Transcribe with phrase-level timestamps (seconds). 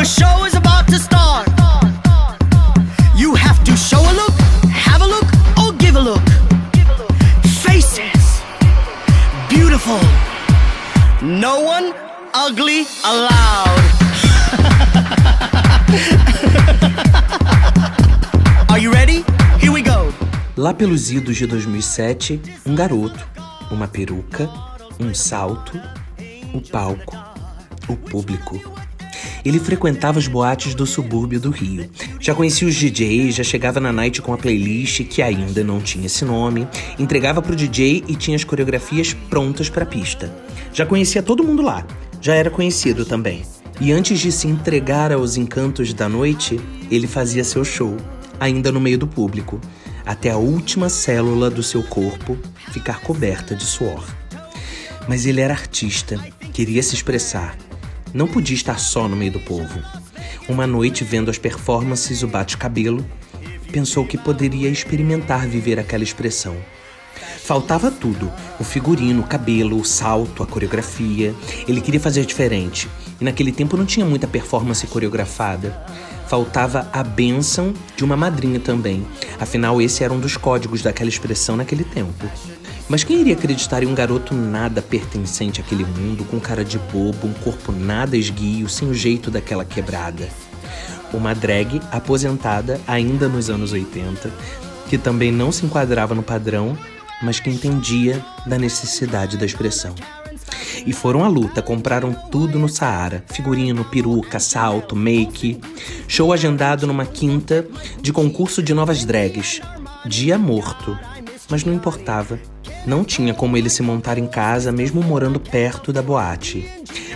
[0.00, 1.46] The show is about to start.
[3.14, 4.32] You have to show a look,
[4.72, 5.26] have a look,
[5.60, 6.22] or give a look.
[7.60, 8.40] Faces.
[9.50, 10.00] Beautiful.
[11.20, 11.92] No one
[12.32, 13.84] ugly allowed.
[18.70, 19.22] Are you ready?
[19.58, 20.14] Here we go.
[20.56, 23.28] Lá pelos idos de 2007, um garoto,
[23.70, 24.48] uma peruca,
[24.98, 25.78] um salto,
[26.54, 27.18] o palco,
[27.86, 28.79] o público.
[29.44, 31.88] Ele frequentava as boates do subúrbio do Rio.
[32.18, 36.06] Já conhecia os DJs, já chegava na night com a playlist que ainda não tinha
[36.06, 36.66] esse nome,
[36.98, 40.34] entregava pro DJ e tinha as coreografias prontas pra pista.
[40.72, 41.86] Já conhecia todo mundo lá,
[42.20, 43.42] já era conhecido também.
[43.80, 47.96] E antes de se entregar aos encantos da noite, ele fazia seu show,
[48.38, 49.58] ainda no meio do público,
[50.04, 52.36] até a última célula do seu corpo
[52.72, 54.04] ficar coberta de suor.
[55.08, 56.18] Mas ele era artista,
[56.52, 57.56] queria se expressar.
[58.12, 59.80] Não podia estar só no meio do povo.
[60.48, 63.06] Uma noite, vendo as performances, o bate-cabelo,
[63.70, 66.56] pensou que poderia experimentar viver aquela expressão.
[67.44, 71.34] Faltava tudo: o figurino, o cabelo, o salto, a coreografia.
[71.68, 72.88] Ele queria fazer diferente.
[73.20, 75.84] E naquele tempo não tinha muita performance coreografada.
[76.26, 79.04] Faltava a bênção de uma madrinha também.
[79.38, 82.30] Afinal, esse era um dos códigos daquela expressão naquele tempo.
[82.90, 87.28] Mas quem iria acreditar em um garoto nada pertencente àquele mundo, com cara de bobo,
[87.28, 90.28] um corpo nada esguio, sem o jeito daquela quebrada?
[91.12, 94.32] Uma drag aposentada ainda nos anos 80,
[94.88, 96.76] que também não se enquadrava no padrão,
[97.22, 99.94] mas que entendia da necessidade da expressão.
[100.84, 105.60] E foram à luta, compraram tudo no Saara: figurino, peruca, salto, make.
[106.08, 107.64] Show agendado numa quinta
[108.02, 109.60] de concurso de novas drags.
[110.06, 110.98] Dia morto.
[111.48, 112.36] Mas não importava.
[112.86, 116.66] Não tinha como ele se montar em casa, mesmo morando perto da boate.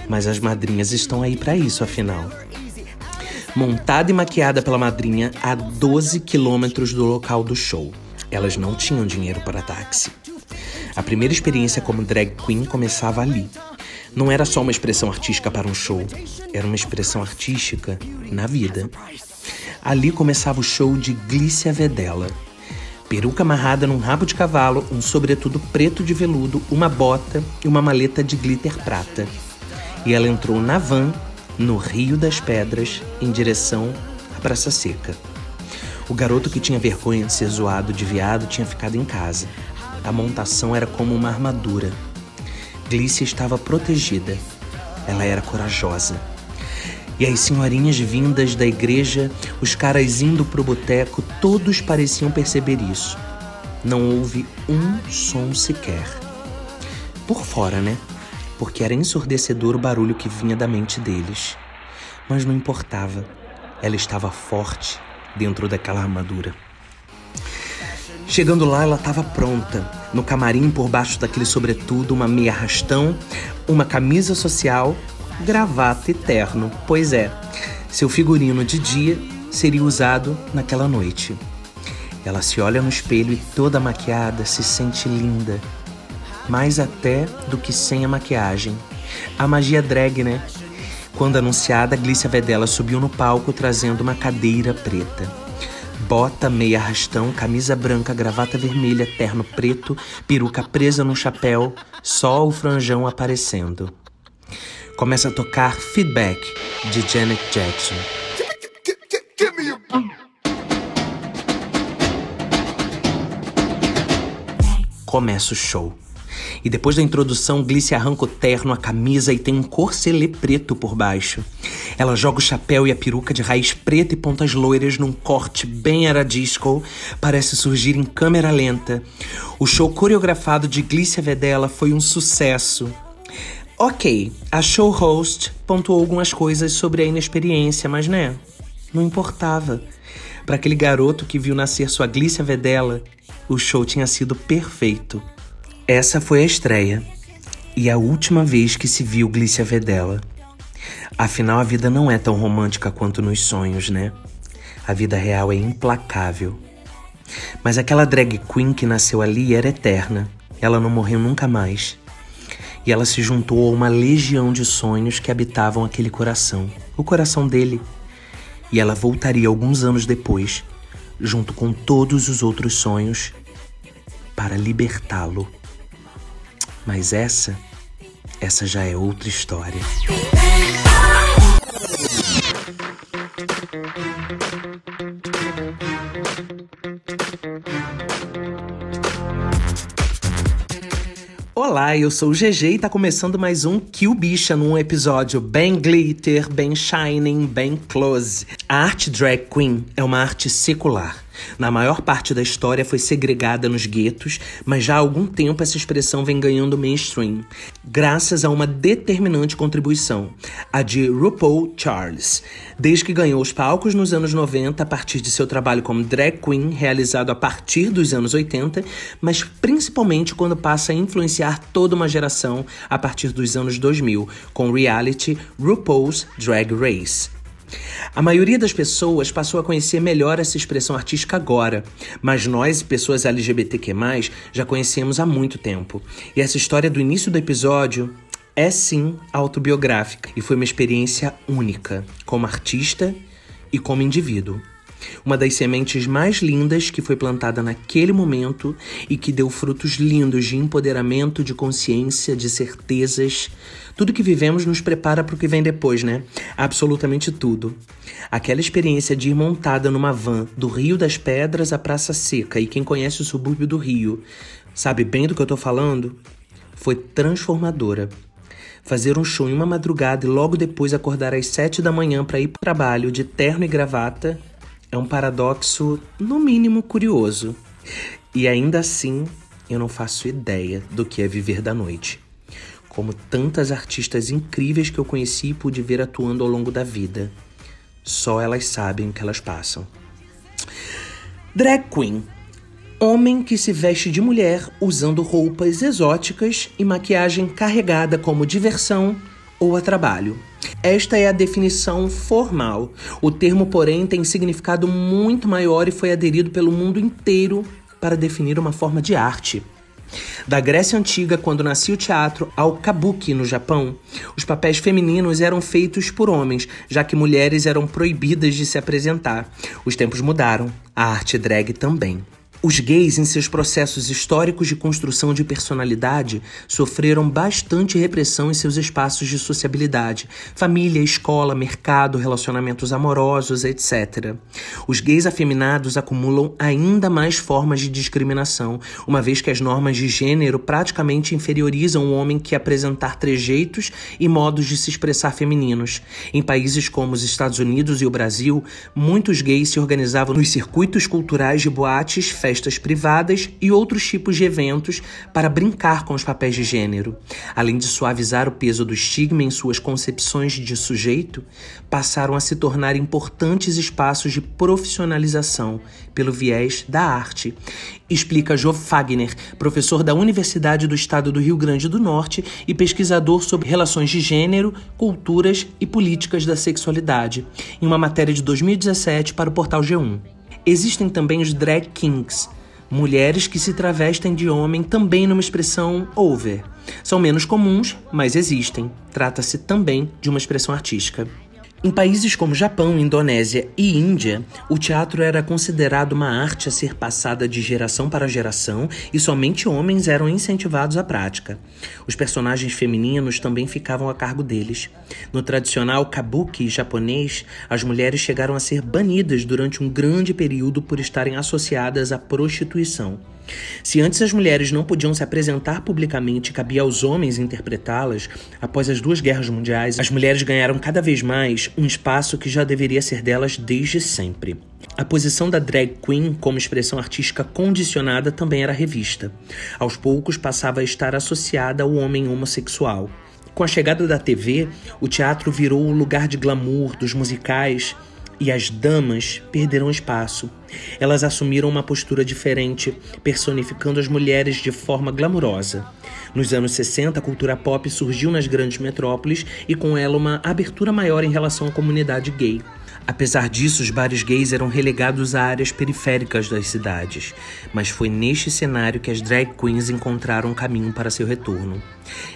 [0.09, 2.29] Mas as madrinhas estão aí para isso, afinal.
[3.57, 7.93] Montada e maquiada pela madrinha a 12 quilômetros do local do show.
[8.31, 10.11] Elas não tinham dinheiro para táxi.
[10.97, 13.49] A primeira experiência como drag queen começava ali.
[14.15, 16.01] Não era só uma expressão artística para um show,
[16.53, 17.99] era uma expressão artística
[18.31, 18.89] na vida.
[19.83, 22.29] Ali começava o show de Glícia Vedela.
[23.15, 27.81] Peruca amarrada num rabo de cavalo, um sobretudo preto de veludo, uma bota e uma
[27.81, 29.25] maleta de glitter prata.
[30.05, 31.13] E ela entrou na van,
[31.57, 33.95] no Rio das Pedras, em direção
[34.37, 35.15] à Praça Seca.
[36.09, 39.47] O garoto que tinha vergonha de ser zoado de viado tinha ficado em casa.
[40.03, 41.93] A montação era como uma armadura.
[42.91, 44.37] Glícia estava protegida.
[45.07, 46.21] Ela era corajosa.
[47.19, 49.31] E as senhorinhas vindas da igreja,
[49.61, 53.17] os caras indo pro boteco, todos pareciam perceber isso.
[53.85, 56.09] Não houve um som sequer.
[57.27, 57.97] Por fora, né?
[58.59, 61.57] Porque era ensurdecedor o barulho que vinha da mente deles.
[62.29, 63.25] Mas não importava.
[63.83, 64.99] Ela estava forte
[65.37, 66.55] dentro daquela armadura.
[68.27, 69.89] Chegando lá, ela estava pronta.
[70.13, 73.17] No camarim, por baixo daquele sobretudo, uma meia rastão,
[73.69, 74.97] uma camisa social,
[75.41, 76.71] gravata e terno.
[76.87, 77.31] Pois é,
[77.89, 79.19] seu figurino de dia
[79.51, 81.37] seria usado naquela noite.
[82.25, 85.61] Ela se olha no espelho e toda maquiada se sente linda.
[86.49, 88.77] Mais até do que sem a maquiagem.
[89.39, 90.43] A magia drag, né?
[91.17, 95.31] Quando anunciada, Glícia Vedela subiu no palco trazendo uma cadeira preta.
[96.09, 102.51] Bota, meia rastão, camisa branca, gravata vermelha, terno preto, peruca presa no chapéu, só o
[102.51, 103.93] franjão aparecendo.
[104.97, 106.41] Começa a tocar Feedback,
[106.93, 107.97] de Janet Jackson.
[115.05, 115.93] Começa o show.
[116.65, 120.77] E depois da introdução, Glice arranca o terno, a camisa e tem um corcelê preto
[120.77, 121.45] por baixo.
[121.99, 125.67] Ela joga o chapéu e a peruca de raiz preta e pontas loiras num corte
[125.67, 126.83] bem era disco,
[127.21, 129.03] parece surgir em câmera lenta.
[129.59, 132.89] O show coreografado de Glícia Vedela foi um sucesso.
[133.87, 138.35] Ok, a show host pontuou algumas coisas sobre a inexperiência, mas né,
[138.95, 139.83] não importava.
[140.47, 143.03] Para aquele garoto que viu nascer sua Glícia Vedela,
[143.47, 145.23] o show tinha sido perfeito.
[145.87, 147.03] Essa foi a estreia
[147.77, 150.19] e a última vez que se viu Glícia Vedela.
[151.19, 154.13] Afinal, a vida não é tão romântica quanto nos sonhos, né?
[154.89, 156.59] A vida real é implacável.
[157.63, 160.27] Mas aquela drag queen que nasceu ali era eterna.
[160.59, 161.99] Ela não morreu nunca mais.
[162.87, 167.49] E ela se juntou a uma legião de sonhos que habitavam aquele coração, o coração
[167.49, 167.81] dele.
[168.71, 170.65] E ela voltaria alguns anos depois,
[171.19, 173.33] junto com todos os outros sonhos,
[174.37, 175.49] para libertá-lo.
[176.87, 177.57] Mas essa,
[178.41, 179.81] essa já é outra história.
[191.57, 195.77] Olá, eu sou o GG e tá começando mais um Kill Bicha num episódio bem
[195.77, 198.45] glitter, bem shining, bem close.
[198.67, 201.23] A arte drag queen é uma arte secular.
[201.59, 205.77] Na maior parte da história foi segregada nos guetos, mas já há algum tempo essa
[205.77, 207.45] expressão vem ganhando mainstream,
[207.85, 210.31] graças a uma determinante contribuição,
[210.73, 212.43] a de RuPaul Charles.
[212.79, 216.39] Desde que ganhou os palcos nos anos 90 a partir de seu trabalho como drag
[216.39, 218.83] queen, realizado a partir dos anos 80,
[219.21, 224.73] mas principalmente quando passa a influenciar toda uma geração a partir dos anos 2000, com
[224.73, 227.34] reality RuPaul's Drag Race.
[228.15, 231.85] A maioria das pessoas passou a conhecer melhor essa expressão artística agora,
[232.23, 233.95] mas nós, pessoas LGBTQ+,
[234.53, 236.03] já conhecemos há muito tempo.
[236.37, 238.15] E essa história do início do episódio
[238.57, 243.15] é sim autobiográfica e foi uma experiência única, como artista
[243.73, 244.61] e como indivíduo.
[245.25, 248.75] Uma das sementes mais lindas que foi plantada naquele momento
[249.09, 253.51] e que deu frutos lindos de empoderamento, de consciência, de certezas.
[253.97, 256.23] Tudo que vivemos nos prepara para o que vem depois, né?
[256.57, 257.75] Absolutamente tudo.
[258.31, 262.67] Aquela experiência de ir montada numa van do Rio das Pedras à Praça Seca, e
[262.67, 264.23] quem conhece o subúrbio do Rio
[264.75, 266.17] sabe bem do que eu tô falando,
[266.75, 268.09] foi transformadora
[268.85, 272.39] fazer um show em uma madrugada e logo depois acordar às sete da manhã para
[272.39, 274.39] ir para o trabalho de terno e gravata
[274.95, 277.57] é um paradoxo, no mínimo, curioso.
[278.35, 279.25] E ainda assim,
[279.69, 282.21] eu não faço ideia do que é viver da noite.
[282.89, 287.33] Como tantas artistas incríveis que eu conheci e pude ver atuando ao longo da vida.
[288.05, 289.87] Só elas sabem o que elas passam.
[291.55, 292.25] Drag Queen.
[293.01, 299.17] Homem que se veste de mulher usando roupas exóticas e maquiagem carregada como diversão
[299.59, 300.39] ou a trabalho.
[300.83, 302.93] Esta é a definição formal.
[303.21, 307.65] O termo, porém, tem significado muito maior e foi aderido pelo mundo inteiro
[308.01, 309.63] para definir uma forma de arte.
[310.47, 313.97] Da Grécia Antiga, quando nascia o teatro, ao kabuki no Japão,
[314.37, 319.49] os papéis femininos eram feitos por homens, já que mulheres eram proibidas de se apresentar.
[319.85, 322.23] Os tempos mudaram, a arte drag também.
[322.67, 328.79] Os gays, em seus processos históricos de construção de personalidade, sofreram bastante repressão em seus
[328.79, 330.27] espaços de sociabilidade,
[330.57, 334.35] família, escola, mercado, relacionamentos amorosos, etc.
[334.89, 340.09] Os gays afeminados acumulam ainda mais formas de discriminação, uma vez que as normas de
[340.09, 346.01] gênero praticamente inferiorizam o homem que apresentar trejeitos e modos de se expressar femininos.
[346.33, 348.65] Em países como os Estados Unidos e o Brasil,
[348.95, 354.37] muitos gays se organizavam nos circuitos culturais de boates, festas festas privadas e outros tipos
[354.37, 357.17] de eventos para brincar com os papéis de gênero.
[357.55, 361.43] Além de suavizar o peso do estigma em suas concepções de sujeito,
[361.91, 365.81] passaram a se tornar importantes espaços de profissionalização
[366.15, 367.53] pelo viés da arte.
[368.09, 373.43] Explica Jo Fagner, professor da Universidade do Estado do Rio Grande do Norte e pesquisador
[373.43, 377.45] sobre relações de gênero, culturas e políticas da sexualidade,
[377.83, 380.34] em uma matéria de 2017 para o portal G1.
[380.67, 382.49] Existem também os drag kings,
[382.91, 386.65] mulheres que se travestem de homem também numa expressão over.
[387.03, 388.91] São menos comuns, mas existem.
[389.13, 391.29] Trata-se também de uma expressão artística.
[391.87, 396.95] Em países como Japão, Indonésia e Índia, o teatro era considerado uma arte a ser
[396.95, 401.59] passada de geração para geração e somente homens eram incentivados à prática.
[402.07, 404.89] Os personagens femininos também ficavam a cargo deles.
[405.31, 410.99] No tradicional kabuki japonês, as mulheres chegaram a ser banidas durante um grande período por
[410.99, 413.21] estarem associadas à prostituição.
[413.83, 418.29] Se antes as mulheres não podiam se apresentar publicamente e cabia aos homens interpretá-las,
[418.61, 422.65] após as duas guerras mundiais, as mulheres ganharam cada vez mais um espaço que já
[422.65, 424.57] deveria ser delas desde sempre.
[424.97, 429.33] A posição da drag queen como expressão artística condicionada também era revista.
[429.79, 433.11] Aos poucos passava a estar associada ao homem homossexual.
[433.55, 434.69] Com a chegada da TV,
[435.01, 437.95] o teatro virou o lugar de glamour dos musicais
[438.41, 440.51] e as damas perderam espaço.
[440.99, 445.87] Elas assumiram uma postura diferente, personificando as mulheres de forma glamurosa.
[446.35, 450.93] Nos anos 60, a cultura pop surgiu nas grandes metrópoles e com ela uma abertura
[450.93, 452.61] maior em relação à comunidade gay.
[453.07, 457.35] Apesar disso, os bares gays eram relegados a áreas periféricas das cidades,
[457.73, 461.83] mas foi neste cenário que as drag queens encontraram um caminho para seu retorno.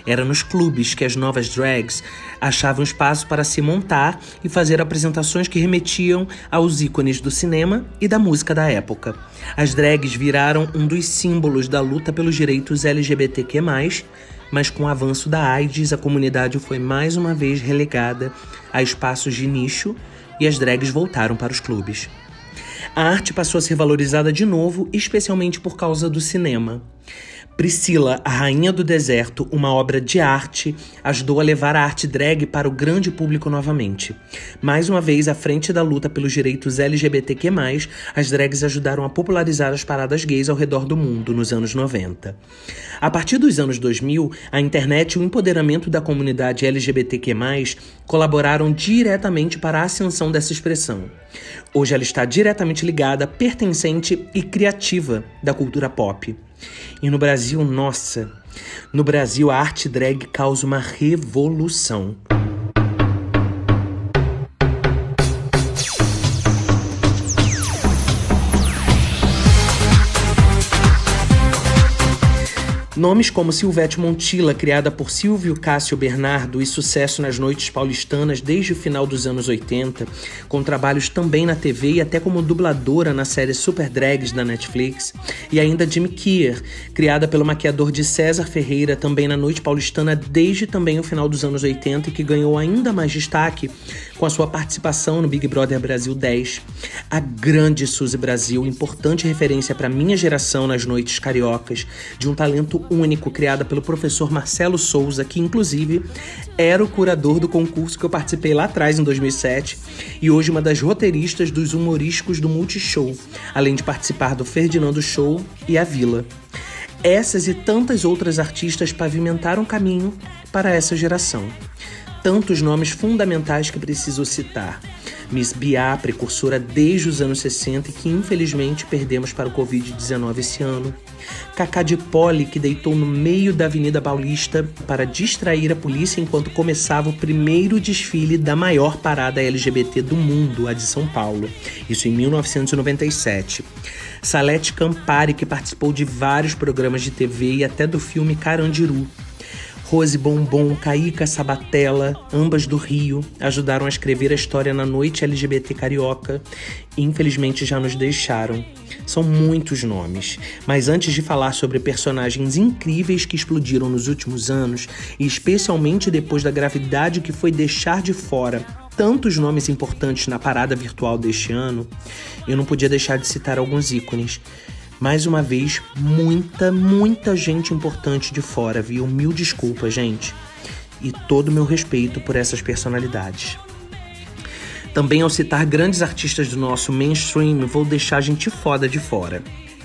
[0.07, 2.03] Era nos clubes que as novas drags
[2.39, 8.07] achavam espaço para se montar e fazer apresentações que remetiam aos ícones do cinema e
[8.07, 9.15] da música da época.
[9.57, 13.63] As drags viraram um dos símbolos da luta pelos direitos LGBTQ+,
[14.51, 18.33] mas com o avanço da AIDS, a comunidade foi mais uma vez relegada
[18.71, 19.97] a espaços de nicho
[20.41, 22.09] e as drags voltaram para os clubes.
[22.95, 26.83] A arte passou a ser valorizada de novo, especialmente por causa do cinema.
[27.59, 32.47] Priscila, a Rainha do Deserto, uma obra de arte, ajudou a levar a arte drag
[32.47, 34.15] para o grande público novamente.
[34.63, 37.49] Mais uma vez, à frente da luta pelos direitos LGBTQ,
[38.15, 42.37] as drags ajudaram a popularizar as paradas gays ao redor do mundo nos anos 90.
[43.01, 47.35] A partir dos anos 2000, a internet e o empoderamento da comunidade LGBTQ,
[48.09, 51.05] colaboraram diretamente para a ascensão dessa expressão.
[51.73, 56.35] Hoje ela está diretamente ligada, pertencente e criativa da cultura pop.
[57.03, 58.33] E no Brasil, nossa,
[58.93, 62.17] no Brasil a arte drag causa uma revolução.
[72.99, 78.73] Nomes como Silvete Montilla, criada por Silvio Cássio Bernardo e sucesso nas noites paulistanas desde
[78.73, 80.05] o final dos anos 80,
[80.49, 85.15] com trabalhos também na TV e até como dubladora na série Super Drags da Netflix,
[85.53, 86.61] e ainda Jimmy Kier,
[86.93, 91.45] criada pelo maquiador de César Ferreira também na noite paulistana desde também o final dos
[91.45, 93.71] anos 80 e que ganhou ainda mais destaque
[94.19, 96.63] com a sua participação no Big Brother Brasil 10.
[97.09, 101.87] A grande Suzy Brasil, importante referência para minha geração nas noites cariocas,
[102.19, 106.03] de um talento único criada pelo professor Marcelo Souza, que inclusive
[106.57, 109.79] era o curador do concurso que eu participei lá atrás em 2007
[110.21, 113.17] e hoje uma das roteiristas dos humorísticos do Multishow,
[113.55, 116.25] além de participar do Ferdinando Show e a Vila.
[117.03, 120.13] Essas e tantas outras artistas pavimentaram caminho
[120.51, 121.49] para essa geração.
[122.23, 124.81] Tantos nomes fundamentais que preciso citar.
[125.31, 130.63] Miss Bia, precursora desde os anos 60 e que infelizmente perdemos para o Covid-19 esse
[130.63, 130.95] ano.
[131.55, 136.51] Cacá de Poli, que deitou no meio da Avenida Paulista para distrair a polícia enquanto
[136.51, 141.49] começava o primeiro desfile da maior parada LGBT do mundo, a de São Paulo.
[141.91, 143.65] Isso em 1997.
[144.23, 149.07] Salete Campari, que participou de vários programas de TV e até do filme Carandiru.
[149.91, 155.73] Rose Bombom, Caíca Sabatella, ambas do Rio, ajudaram a escrever a história na noite LGBT
[155.73, 156.43] carioca
[156.95, 158.63] e infelizmente já nos deixaram.
[159.07, 164.87] São muitos nomes, mas antes de falar sobre personagens incríveis que explodiram nos últimos anos,
[165.19, 170.77] e especialmente depois da gravidade que foi deixar de fora tantos nomes importantes na parada
[170.77, 171.87] virtual deste ano,
[172.47, 174.39] eu não podia deixar de citar alguns ícones.
[175.01, 179.07] Mais uma vez, muita, muita gente importante de fora, viu?
[179.07, 180.35] Mil desculpas, gente.
[181.01, 183.57] E todo o meu respeito por essas personalidades.
[184.93, 189.43] Também ao citar grandes artistas do nosso mainstream, vou deixar gente foda de fora.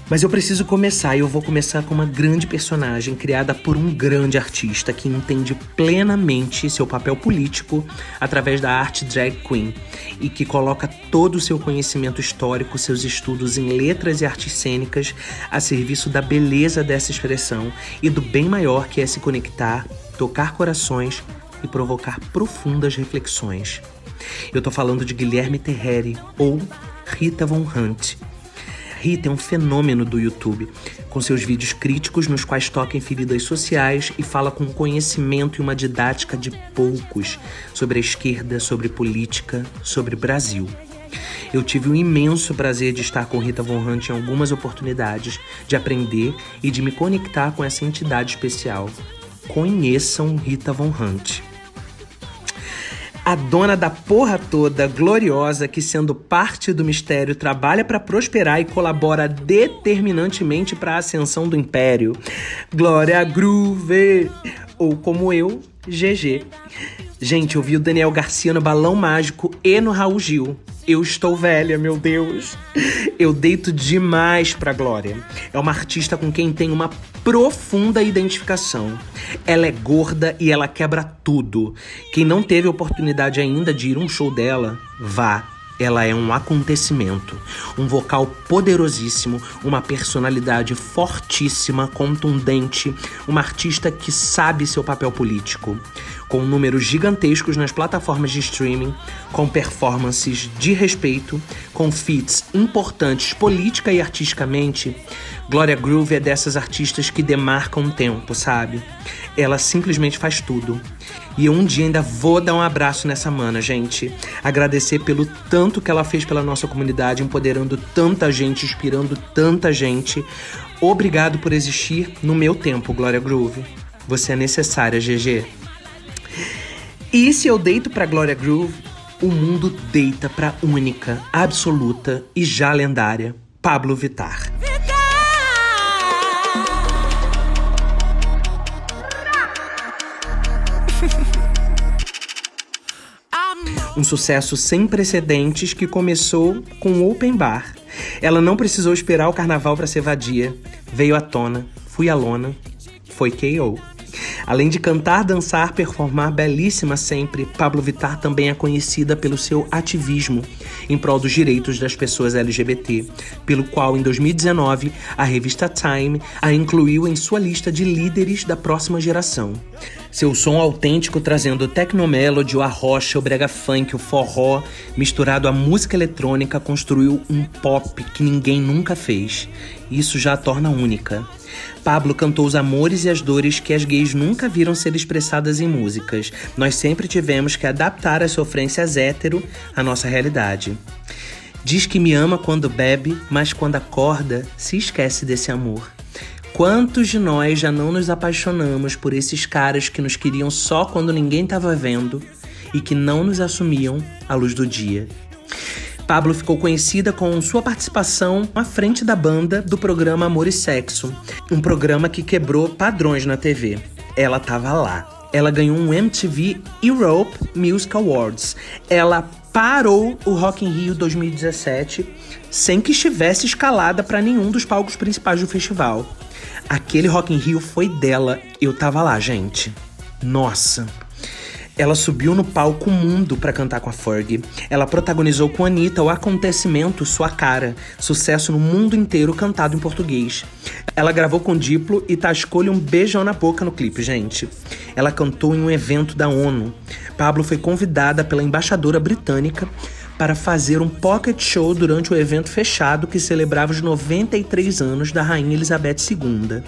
[0.10, 3.94] Mas eu preciso começar e eu vou começar com uma grande personagem criada por um
[3.94, 7.86] grande artista que entende plenamente seu papel político
[8.20, 9.74] através da arte drag queen
[10.20, 15.16] e que coloca todo o seu conhecimento histórico, seus estudos em letras e artes cênicas
[15.50, 20.54] a serviço da beleza dessa expressão e do bem maior que é se conectar, tocar
[20.54, 21.24] corações
[21.64, 23.82] e provocar profundas reflexões.
[24.54, 26.62] Eu tô falando de Guilherme Terreri ou
[27.06, 28.18] Rita Von Hunt
[29.04, 30.70] Rita é um fenômeno do YouTube,
[31.10, 35.62] com seus vídeos críticos nos quais toca em feridas sociais e fala com conhecimento e
[35.62, 37.38] uma didática de poucos
[37.74, 40.70] sobre a esquerda, sobre política, sobre Brasil.
[41.54, 45.76] Eu tive o imenso prazer de estar com Rita Von Hunt em algumas oportunidades, de
[45.76, 46.34] aprender
[46.64, 48.90] e de me conectar com essa entidade especial.
[49.50, 51.42] Conheçam Rita Von Hunt
[53.26, 58.66] a dona da porra toda, gloriosa, que sendo parte do mistério trabalha para prosperar e
[58.66, 62.16] colabora determinantemente para a ascensão do império.
[62.74, 64.30] Glória Groove!
[64.78, 66.46] Ou como eu, GG.
[67.22, 70.58] Gente, eu vi o Daniel Garcia no Balão Mágico e no Raul Gil.
[70.86, 72.58] Eu estou velha, meu Deus.
[73.18, 75.26] Eu deito demais pra Glória.
[75.54, 76.90] É uma artista com quem tenho uma
[77.24, 79.00] profunda identificação.
[79.46, 81.74] Ela é gorda e ela quebra tudo.
[82.14, 85.48] Quem não teve oportunidade ainda de ir um show dela, vá.
[85.80, 87.36] Ela é um acontecimento,
[87.78, 92.94] um vocal poderosíssimo, uma personalidade fortíssima, contundente,
[93.28, 95.78] uma artista que sabe seu papel político.
[96.34, 98.92] Com números gigantescos nas plataformas de streaming,
[99.32, 101.40] com performances de respeito,
[101.72, 104.98] com feats importantes política e artisticamente,
[105.48, 108.82] Gloria Groove é dessas artistas que demarcam o tempo, sabe?
[109.38, 110.82] Ela simplesmente faz tudo.
[111.38, 114.12] E um dia ainda vou dar um abraço nessa mana, gente.
[114.44, 120.26] Agradecer pelo tanto que ela fez pela nossa comunidade, empoderando tanta gente, inspirando tanta gente.
[120.82, 123.64] Obrigado por existir no meu tempo, Glória Groove.
[124.08, 125.63] Você é necessária, GG.
[127.14, 128.74] E se eu deito pra Glória Groove,
[129.22, 134.52] o mundo deita pra única, absoluta e já lendária Pablo Vittar.
[143.96, 147.76] Um sucesso sem precedentes que começou com open bar.
[148.24, 150.58] Ela não precisou esperar o carnaval para ser vadia.
[150.92, 152.56] Veio à tona, fui à lona,
[153.12, 153.93] foi KO.
[154.46, 160.42] Além de cantar, dançar, performar belíssima sempre, Pablo Vittar também é conhecida pelo seu ativismo
[160.90, 163.06] em prol dos direitos das pessoas LGBT,
[163.46, 168.56] pelo qual em 2019 a revista Time a incluiu em sua lista de líderes da
[168.56, 169.54] próxima geração.
[170.12, 174.62] Seu som autêntico trazendo o technomelody, o arrocha, o brega funk, o forró,
[174.96, 179.50] misturado à música eletrônica, construiu um pop que ninguém nunca fez.
[179.90, 181.26] Isso já a torna única.
[181.84, 185.68] Pablo cantou os amores e as dores que as gays nunca viram ser expressadas em
[185.68, 186.32] músicas.
[186.58, 189.44] Nós sempre tivemos que adaptar as sofrências hétero
[189.76, 190.78] à nossa realidade.
[191.64, 195.92] Diz que me ama quando bebe, mas quando acorda, se esquece desse amor.
[196.54, 201.12] Quantos de nós já não nos apaixonamos por esses caras que nos queriam só quando
[201.12, 202.22] ninguém estava vendo
[202.74, 203.98] e que não nos assumiam
[204.30, 205.08] à luz do dia?
[206.08, 211.16] Pablo ficou conhecida com sua participação à frente da banda do programa Amor e Sexo,
[211.50, 213.80] um programa que quebrou padrões na TV.
[214.16, 215.30] Ela estava lá.
[215.32, 218.56] Ela ganhou um MTV Europe Music Awards.
[218.90, 222.08] Ela parou o Rock in Rio 2017
[222.52, 226.06] sem que estivesse escalada para nenhum dos palcos principais do festival.
[226.70, 228.40] Aquele Rock in Rio foi dela.
[228.62, 229.74] Eu tava lá, gente.
[230.22, 230.86] Nossa.
[231.76, 234.44] Ela subiu no palco mundo para cantar com a Fergie.
[234.70, 240.46] Ela protagonizou com Anitta o acontecimento Sua Cara, sucesso no mundo inteiro cantado em português.
[240.96, 244.48] Ela gravou com Diplo e tascou-lhe um beijão na boca no clipe, gente.
[244.96, 246.72] Ela cantou em um evento da ONU.
[247.18, 249.68] Pablo foi convidada pela embaixadora britânica
[250.24, 255.22] para fazer um pocket show durante o evento fechado que celebrava os 93 anos da
[255.22, 256.64] Rainha Elizabeth II.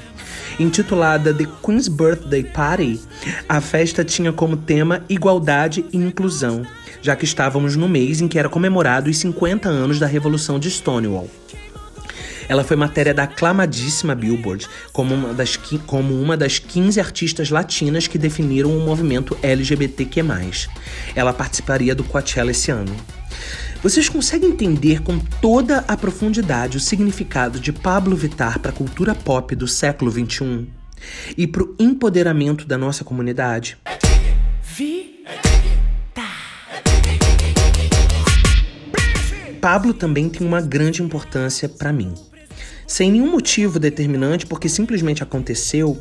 [0.60, 3.00] Intitulada The Queen's Birthday Party,
[3.48, 6.64] a festa tinha como tema igualdade e inclusão,
[7.02, 10.70] já que estávamos no mês em que era comemorado os 50 anos da Revolução de
[10.70, 11.30] Stonewall.
[12.48, 18.08] Ela foi matéria da aclamadíssima Billboard como uma, das, como uma das 15 artistas latinas
[18.08, 20.24] que definiram o movimento LGBTQ+.
[21.16, 22.96] Ela participaria do Coachella esse ano.
[23.82, 29.14] Vocês conseguem entender com toda a profundidade o significado de Pablo Vittar para a cultura
[29.14, 30.68] pop do século XXI
[31.38, 33.78] e para o empoderamento da nossa comunidade?
[39.62, 42.14] Pablo também tem uma grande importância para mim.
[42.88, 46.00] Sem nenhum motivo determinante, porque simplesmente aconteceu,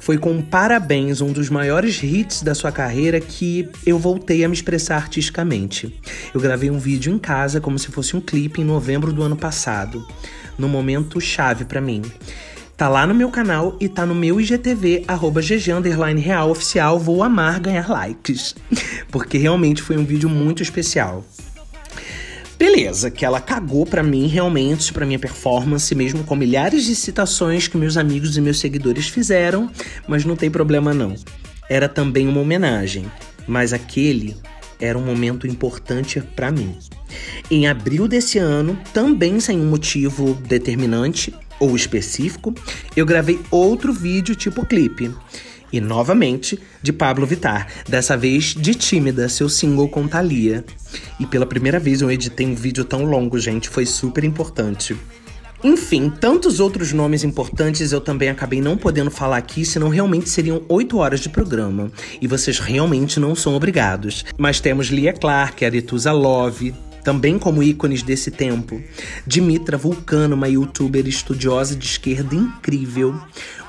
[0.00, 4.54] foi com Parabéns, um dos maiores hits da sua carreira, que eu voltei a me
[4.54, 5.94] expressar artisticamente.
[6.34, 9.36] Eu gravei um vídeo em casa como se fosse um clipe em novembro do ano
[9.36, 10.04] passado,
[10.58, 12.02] no momento chave para mim.
[12.76, 16.98] Tá lá no meu canal e tá no meu IGTV, arroba Real Oficial.
[16.98, 18.56] Vou amar ganhar likes,
[19.12, 21.24] porque realmente foi um vídeo muito especial.
[22.62, 27.66] Beleza, que ela cagou para mim realmente, para minha performance, mesmo com milhares de citações
[27.66, 29.68] que meus amigos e meus seguidores fizeram,
[30.06, 31.16] mas não tem problema não.
[31.68, 33.04] Era também uma homenagem,
[33.48, 34.36] mas aquele
[34.78, 36.78] era um momento importante para mim.
[37.50, 42.54] Em abril desse ano, também sem um motivo determinante ou específico,
[42.94, 45.12] eu gravei outro vídeo tipo clipe
[45.72, 50.64] e novamente de Pablo Vittar, dessa vez de Tímida, seu single com Thalia.
[51.18, 54.96] E pela primeira vez eu editei um vídeo tão longo, gente, foi super importante.
[55.64, 60.62] Enfim, tantos outros nomes importantes eu também acabei não podendo falar aqui, senão realmente seriam
[60.68, 61.90] 8 horas de programa.
[62.20, 64.24] E vocês realmente não são obrigados.
[64.36, 68.82] Mas temos Lia Clark, Aretusa Love, também como ícones desse tempo.
[69.24, 73.14] Dimitra Vulcano, uma youtuber estudiosa de esquerda incrível.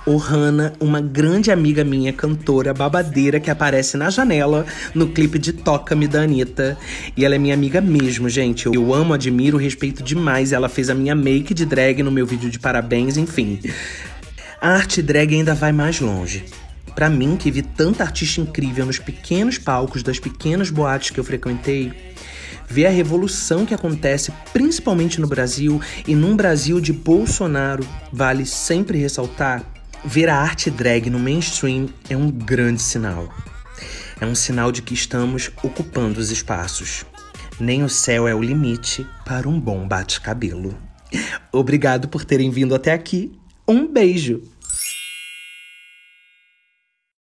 [0.06, 6.08] Ohana, uma grande amiga minha, cantora, babadeira, que aparece na janela no clipe de Toca-me
[6.10, 6.78] da Anitta.
[7.16, 8.66] E ela é minha amiga mesmo, gente.
[8.66, 10.52] Eu amo, admiro, respeito demais.
[10.52, 13.60] Ela fez a minha make de drag no meu vídeo de parabéns, enfim.
[14.60, 16.44] A arte drag ainda vai mais longe.
[16.94, 21.24] Para mim, que vi tanta artista incrível nos pequenos palcos das pequenas boates que eu
[21.24, 21.92] frequentei,
[22.68, 28.98] ver a revolução que acontece principalmente no Brasil e num Brasil de Bolsonaro, vale sempre
[28.98, 29.73] ressaltar
[30.06, 33.34] Ver a arte drag no mainstream é um grande sinal.
[34.20, 37.06] É um sinal de que estamos ocupando os espaços.
[37.58, 40.78] Nem o céu é o limite para um bom bate-cabelo.
[41.54, 43.32] Obrigado por terem vindo até aqui.
[43.66, 44.42] Um beijo!